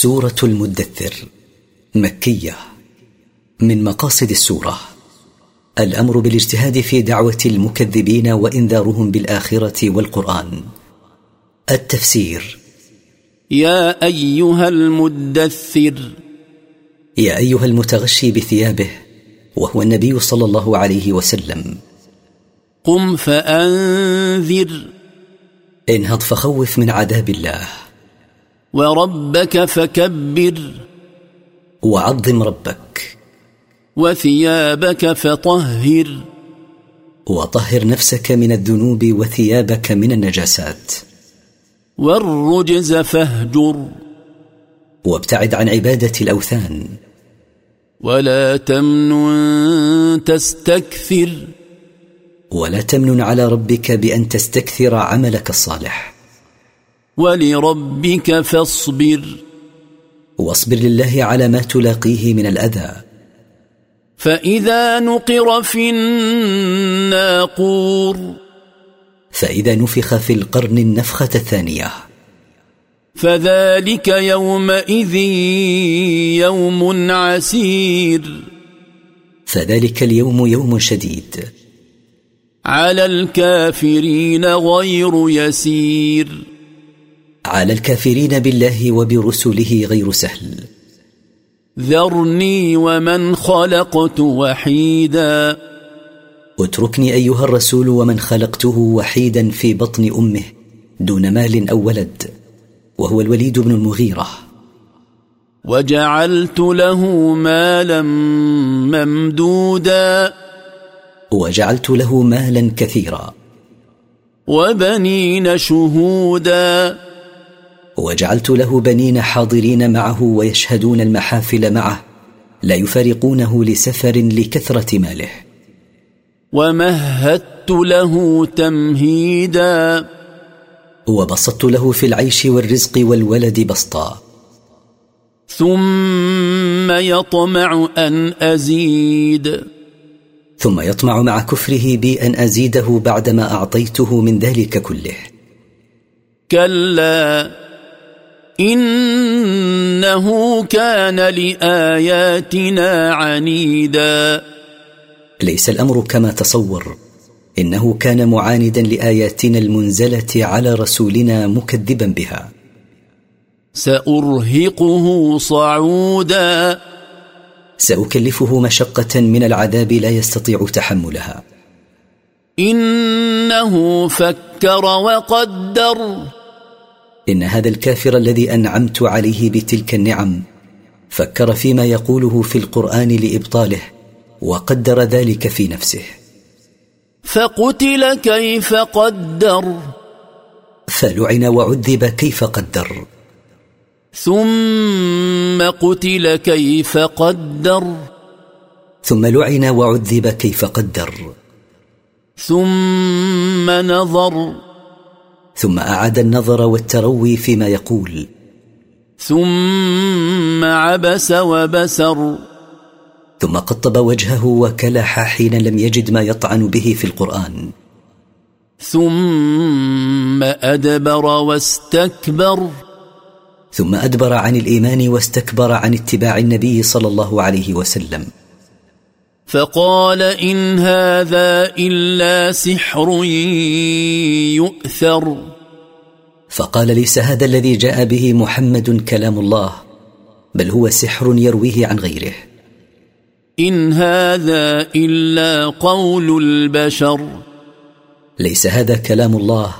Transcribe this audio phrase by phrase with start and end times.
[0.00, 1.14] سورة المدثر
[1.94, 2.56] مكية
[3.60, 4.80] من مقاصد السورة.
[5.78, 10.60] الأمر بالاجتهاد في دعوة المكذبين وإنذارهم بالآخرة والقرآن.
[11.70, 12.58] التفسير.
[13.50, 16.10] يا أيها المدثر.
[17.16, 18.90] يا أيها المتغشي بثيابه
[19.56, 21.76] وهو النبي صلى الله عليه وسلم.
[22.84, 24.86] قم فأنذر.
[25.88, 27.87] انهض فخوف من عذاب الله.
[28.72, 30.72] وربك فكبر.
[31.82, 33.16] وعظم ربك.
[33.96, 36.22] وثيابك فطهر.
[37.26, 40.92] وطهر نفسك من الذنوب وثيابك من النجاسات.
[41.98, 43.88] والرجز فاهجر.
[45.04, 46.86] وابتعد عن عبادة الأوثان.
[48.00, 51.46] ولا تمنن تستكثر.
[52.50, 56.17] ولا تمنن على ربك بأن تستكثر عملك الصالح.
[57.18, 59.22] ولربك فاصبر.
[60.38, 62.90] واصبر لله على ما تلاقيه من الأذى.
[64.16, 68.16] فإذا نقر في الناقور.
[69.30, 71.90] فإذا نفخ في القرن النفخة الثانية.
[73.14, 75.14] فذلك يومئذ
[76.34, 78.44] يوم عسير.
[79.46, 81.44] فذلك اليوم يوم شديد.
[82.66, 86.57] على الكافرين غير يسير.
[87.48, 90.64] على الكافرين بالله وبرسله غير سهل.
[91.80, 95.56] ذرني ومن خلقت وحيدا.
[96.60, 100.42] اتركني أيها الرسول ومن خلقته وحيدا في بطن أمه
[101.00, 102.30] دون مال أو ولد
[102.98, 104.28] وهو الوليد بن المغيرة.
[105.64, 107.00] وجعلت له
[107.34, 108.02] مالا
[108.92, 110.34] ممدودا.
[111.30, 113.34] وجعلت له مالا كثيرا.
[114.46, 117.07] وبنين شهودا.
[117.98, 122.04] وجعلت له بنين حاضرين معه ويشهدون المحافل معه
[122.62, 125.28] لا يفارقونه لسفر لكثرة ماله.
[126.52, 130.08] ومهدت له تمهيدا.
[131.06, 134.22] وبسطت له في العيش والرزق والولد بسطا.
[135.48, 139.60] ثم يطمع أن أزيد.
[140.58, 145.16] ثم يطمع مع كفره بي أن أزيده بعدما أعطيته من ذلك كله.
[146.50, 147.67] كلا.
[148.60, 150.26] إنه
[150.64, 154.42] كان لآياتنا عنيدا.
[155.42, 156.96] ليس الأمر كما تصور.
[157.58, 162.50] إنه كان معاندا لآياتنا المنزلة على رسولنا مكذبا بها.
[163.74, 166.80] سأرهقه صعودا.
[167.78, 171.42] سأكلفه مشقة من العذاب لا يستطيع تحملها.
[172.58, 176.22] إنه فكر وقدر.
[177.28, 180.42] إن هذا الكافر الذي أنعمت عليه بتلك النعم
[181.10, 183.80] فكر فيما يقوله في القرآن لإبطاله
[184.42, 186.02] وقدر ذلك في نفسه.
[187.22, 189.76] فقتل كيف قدر؟
[190.88, 193.04] فلعن وعذب كيف قدر.
[194.14, 197.96] ثم قتل كيف قدر؟
[199.04, 201.32] ثم لعن وعذب كيف قدر.
[202.38, 204.67] ثم نظر
[205.58, 208.26] ثم أعاد النظر والتروي فيما يقول.
[209.18, 212.38] ثم عبس وبسر.
[213.40, 217.70] ثم قطب وجهه وكلح حين لم يجد ما يطعن به في القرآن.
[218.80, 222.70] ثم أدبر واستكبر.
[223.72, 228.26] ثم أدبر عن الإيمان واستكبر عن اتباع النبي صلى الله عليه وسلم.
[229.48, 233.24] فقال إن هذا إلا سحر
[234.54, 235.44] يؤثر.
[236.48, 239.72] فقال ليس هذا الذي جاء به محمد كلام الله
[240.54, 242.32] بل هو سحر يرويه عن غيره.
[243.60, 247.28] إن هذا إلا قول البشر.
[248.38, 249.74] ليس هذا كلام الله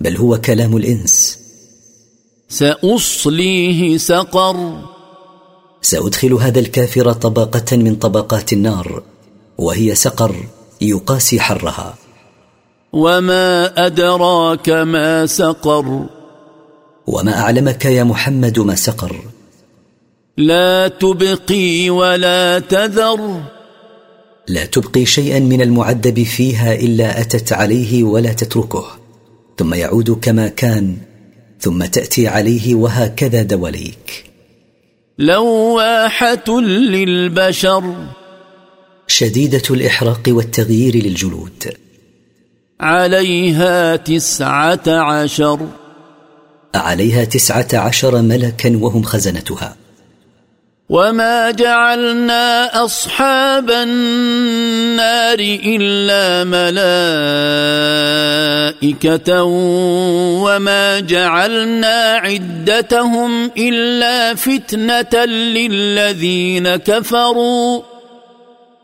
[0.00, 1.38] بل هو كلام الإنس.
[2.48, 4.80] سأصليه سقر.
[5.82, 9.02] سأدخل هذا الكافر طبقة من طبقات النار
[9.58, 10.36] وهي سقر
[10.80, 11.94] يقاسي حرها.
[12.92, 16.06] وما أدراك ما سقر؟
[17.06, 19.16] وما أعلمك يا محمد ما سقر؟
[20.36, 23.42] لا تبقي ولا تذر.
[24.48, 28.86] لا تبقي شيئا من المعذب فيها إلا أتت عليه ولا تتركه
[29.58, 30.96] ثم يعود كما كان
[31.60, 34.29] ثم تأتي عليه وهكذا دواليك.
[35.20, 37.94] لواحة للبشر.
[39.06, 41.74] شديدة الإحراق والتغيير للجلود.
[42.80, 45.68] عليها تسعة عشر.
[46.74, 49.76] عليها تسعة عشر ملكا وهم خزنتها.
[50.90, 56.44] وما جعلنا اصحاب النار الا
[58.74, 59.42] ملائكه
[60.42, 67.89] وما جعلنا عدتهم الا فتنه للذين كفروا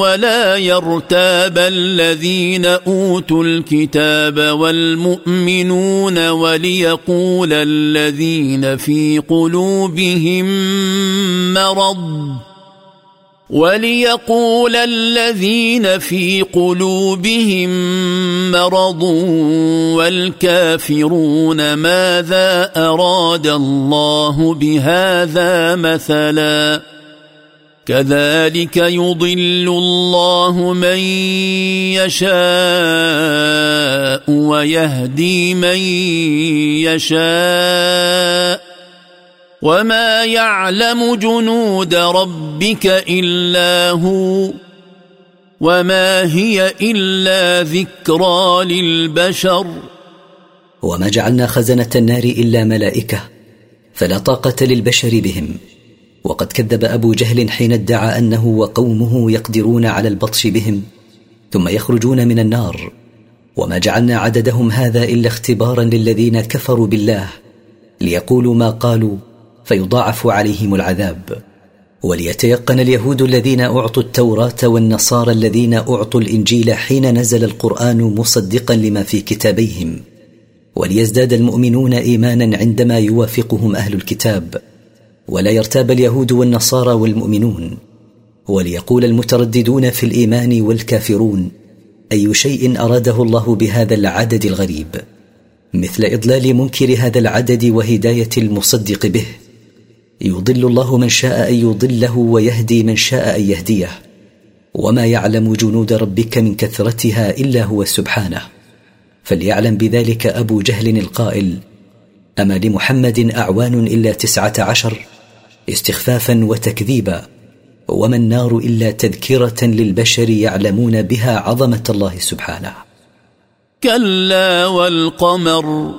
[0.00, 10.46] ولا يرتاب الذين أوتوا الكتاب والمؤمنون وليقول الذين في قلوبهم
[11.54, 12.36] مرض
[13.50, 17.70] وليقول الذين في قلوبهم
[18.50, 19.02] مرض
[19.96, 26.82] والكافرون ماذا أراد الله بهذا مثلا
[27.86, 30.98] كذلك يضل الله من
[31.98, 32.30] يشاء
[34.30, 35.78] ويهدي من
[36.86, 38.60] يشاء
[39.62, 44.50] وما يعلم جنود ربك إلا هو
[45.60, 49.66] وما هي إلا ذكرى للبشر
[50.82, 53.20] وما جعلنا خزنة النار إلا ملائكة
[53.94, 55.56] فلا طاقة للبشر بهم
[56.24, 60.82] وقد كذب أبو جهل حين ادعى أنه وقومه يقدرون على البطش بهم
[61.52, 62.92] ثم يخرجون من النار.
[63.56, 67.28] وما جعلنا عددهم هذا إلا اختبارا للذين كفروا بالله
[68.00, 69.16] ليقولوا ما قالوا
[69.64, 71.42] فيضاعف عليهم العذاب.
[72.02, 79.20] وليتيقن اليهود الذين أعطوا التوراة والنصارى الذين أعطوا الإنجيل حين نزل القرآن مصدقا لما في
[79.20, 80.00] كتابيهم.
[80.76, 84.69] وليزداد المؤمنون ايمانا عندما يوافقهم أهل الكتاب.
[85.30, 87.78] ولا يرتاب اليهود والنصارى والمؤمنون
[88.48, 91.50] وليقول المترددون في الإيمان والكافرون
[92.12, 94.86] أي شيء أراده الله بهذا العدد الغريب؟
[95.74, 99.24] مثل إضلال منكر هذا العدد وهداية المصدق به
[100.20, 103.88] يضل الله من شاء أن يضله ويهدي من شاء أن يهديه
[104.74, 108.42] وما يعلم جنود ربك من كثرتها إلا هو سبحانه.
[109.24, 111.58] فليعلم بذلك أبو جهل القائل
[112.38, 115.06] أما لمحمد أعوان إلا تسعة عشر؟
[115.68, 117.26] استخفافا وتكذيبا.
[117.88, 122.74] وما النار إلا تذكرة للبشر يعلمون بها عظمة الله سبحانه.
[123.82, 125.94] كلا والقمر.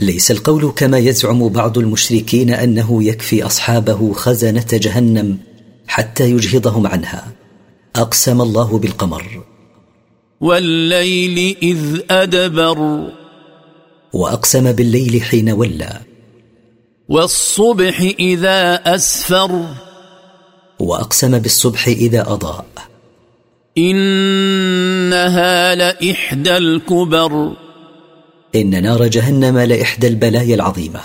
[0.00, 5.38] ليس القول كما يزعم بعض المشركين أنه يكفي أصحابه خزنة جهنم
[5.86, 7.32] حتى يجهضهم عنها.
[7.96, 9.44] أقسم الله بالقمر.
[10.40, 13.10] والليل إذ أدبر.
[14.12, 16.09] وأقسم بالليل حين ولى.
[17.10, 19.74] والصبح إذا أسفر.
[20.78, 22.66] وأقسم بالصبح إذا أضاء.
[23.78, 27.56] إنها لإحدى الكبر.
[28.54, 31.00] إن نار جهنم لإحدى البلايا العظيمة.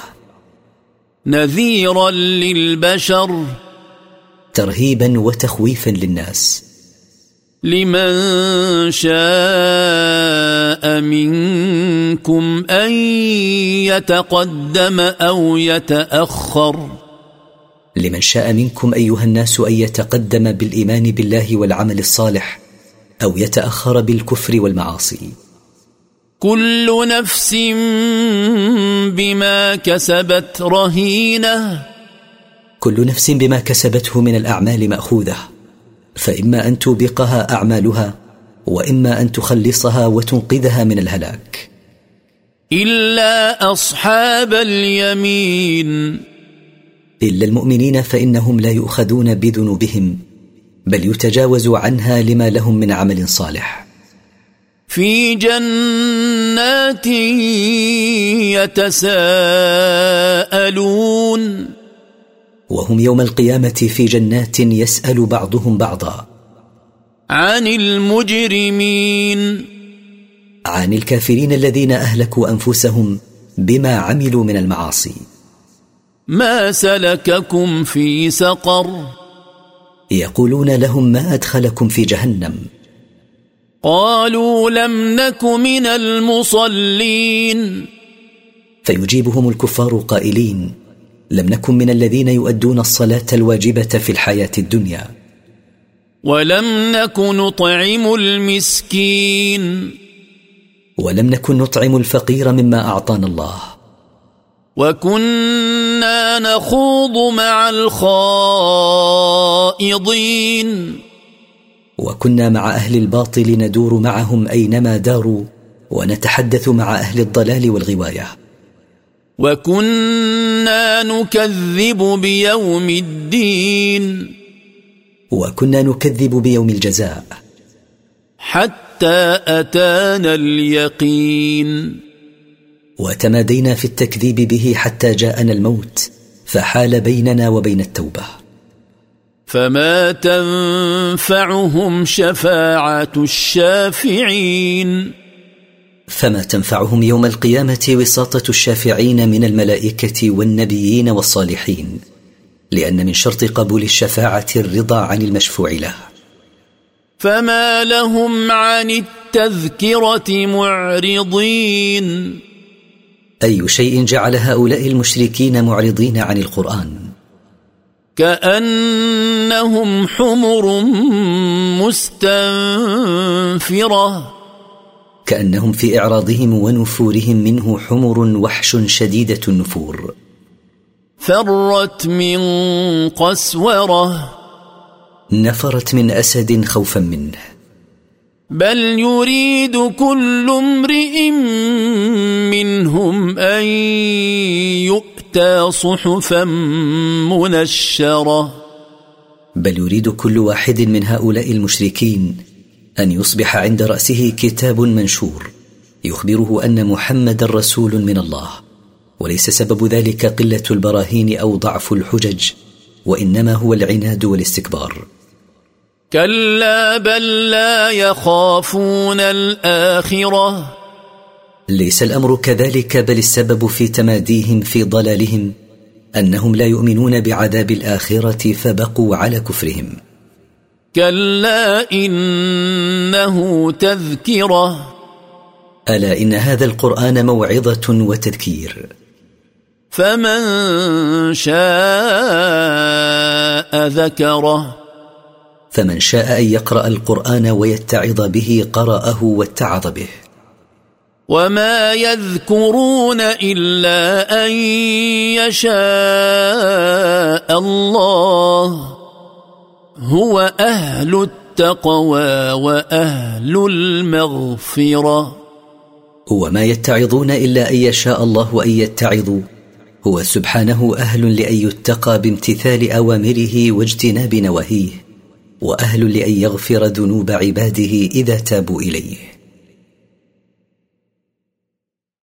[1.26, 3.46] نذيرا للبشر.
[4.54, 6.64] ترهيبا وتخويفا للناس.
[7.66, 9.16] لمن شاء
[11.02, 12.92] منكم أن
[13.90, 16.90] يتقدم أو يتأخر.
[17.96, 22.60] لمن شاء منكم أيها الناس أن يتقدم بالإيمان بالله والعمل الصالح
[23.24, 25.30] أو يتأخر بالكفر والمعاصي.
[26.40, 27.54] كل نفس
[29.10, 31.86] بما كسبت رهينة.
[32.80, 35.55] كل نفس بما كسبته من الأعمال مأخوذة.
[36.16, 38.14] فإما أن توبقها أعمالها
[38.66, 41.70] وإما أن تخلصها وتنقذها من الهلاك.
[42.72, 46.20] إلا أصحاب اليمين.
[47.24, 50.18] إلا المؤمنين فإنهم لا يؤخذون بذنوبهم
[50.86, 53.86] بل يتجاوز عنها لما لهم من عمل صالح.
[54.88, 57.08] في جنات
[58.96, 59.36] يتساءلون.
[62.70, 66.28] وهم يوم القيامة في جنات يسأل بعضهم بعضا.
[67.30, 69.66] عن المجرمين.
[70.66, 73.20] عن الكافرين الذين أهلكوا أنفسهم
[73.58, 75.14] بما عملوا من المعاصي.
[76.28, 79.08] ما سلككم في سقر؟
[80.12, 82.56] يقولون لهم ما أدخلكم في جهنم.
[83.84, 87.86] قالوا لم نك من المصلين.
[88.84, 90.85] فيجيبهم الكفار قائلين
[91.32, 95.08] لم نكن من الذين يؤدون الصلاة الواجبة في الحياة الدنيا.
[96.24, 99.92] ولم نك نطعم المسكين.
[100.98, 103.56] ولم نكن نطعم الفقير مما أعطانا الله.
[104.76, 108.60] وكنا نخوض مع الخائضين.
[111.98, 115.44] وكنا مع أهل الباطل ندور معهم أينما داروا
[115.92, 118.45] ونتحدث مع أهل الضلال والغواية.
[119.38, 124.36] وكنا نكذب بيوم الدين
[125.32, 127.26] وكنا نكذب بيوم الجزاء
[128.38, 132.00] حتى اتانا اليقين
[132.98, 136.12] وتمادينا في التكذيب به حتى جاءنا الموت
[136.46, 138.24] فحال بيننا وبين التوبه.
[139.46, 145.12] فما تنفعهم شفاعه الشافعين
[146.08, 152.00] فما تنفعهم يوم القيامة وساطة الشافعين من الملائكة والنبيين والصالحين
[152.72, 155.96] لأن من شرط قبول الشفاعة الرضا عن المشفوع له.
[157.20, 162.40] فما لهم عن التذكرة معرضين.
[163.44, 167.00] أي شيء جعل هؤلاء المشركين معرضين عن القرآن؟
[168.16, 170.84] كأنهم حمر
[171.86, 174.35] مستنفرة.
[175.26, 180.14] كأنهم في إعراضهم ونفورهم منه حمر وحش شديده النفور.
[181.18, 182.40] فرت من
[183.10, 184.32] قسورة.
[185.32, 187.38] نفرت من أسد خوفا منه.
[188.50, 191.32] بل يريد كل امرئ
[192.52, 193.64] منهم أن
[194.86, 196.44] يؤتى صحفا
[197.30, 198.66] منشرة.
[199.56, 202.45] بل يريد كل واحد من هؤلاء المشركين
[203.00, 205.52] أن يصبح عند رأسه كتاب منشور
[206.04, 208.50] يخبره أن محمد رسول من الله
[209.20, 212.52] وليس سبب ذلك قلة البراهين أو ضعف الحجج
[213.06, 215.06] وإنما هو العناد والاستكبار.
[216.14, 220.78] كلا بل لا يخافون الآخرة.
[221.70, 225.54] ليس الأمر كذلك بل السبب في تماديهم في ضلالهم
[226.16, 229.98] أنهم لا يؤمنون بعذاب الآخرة فبقوا على كفرهم.
[230.96, 234.94] كلا إنه تذكرة.
[235.90, 238.90] ألا إن هذا القرآن موعظة وتذكير.
[239.90, 240.40] فمن
[241.34, 241.56] شاء
[243.88, 244.76] ذكره.
[245.72, 250.08] فمن شاء أن يقرأ القرآن ويتعظ به قرأه واتعظ به.
[251.28, 254.52] وما يذكرون إلا أن
[255.52, 255.76] يشاء
[257.60, 259.05] الله.
[259.98, 265.38] هو أهل التقوى وأهل المغفرة.
[266.32, 269.42] وما يتعظون إلا أن يشاء الله ان يتعظوا.
[270.08, 274.90] هو سبحانه أهل لأن يتقى بامتثال أوامره واجتناب نواهيه
[275.62, 279.35] وأهل لأن يغفر ذنوب عباده إذا تابوا إليه.